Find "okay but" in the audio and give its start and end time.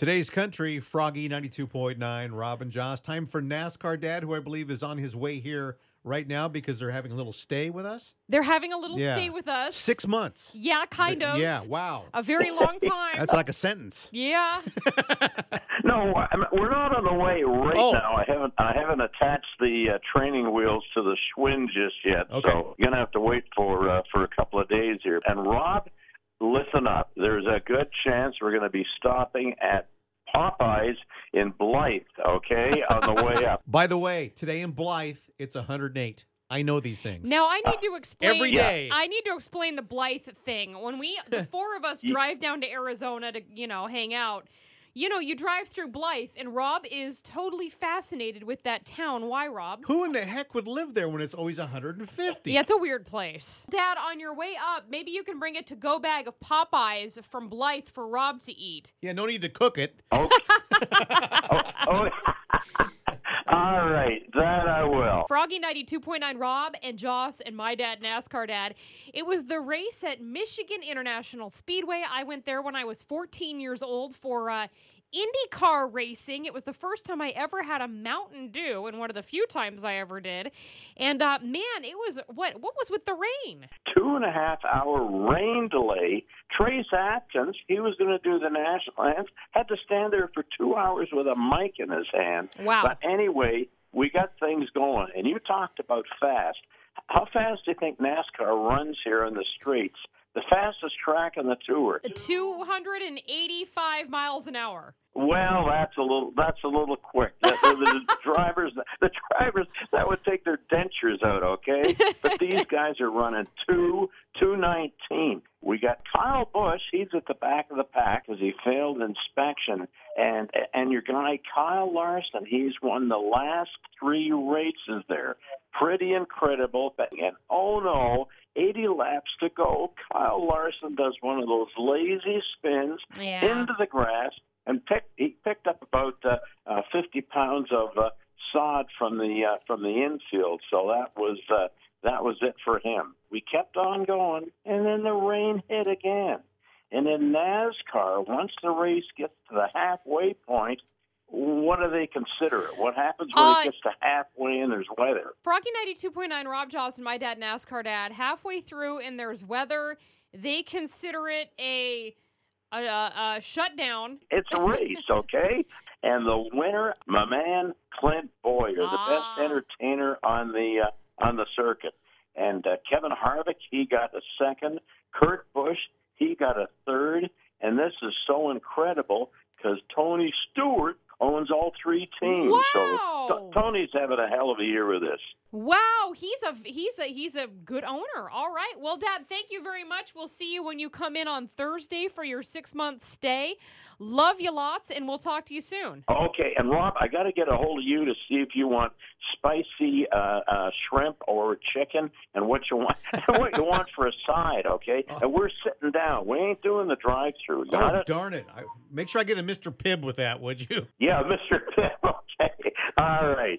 111.42-112.38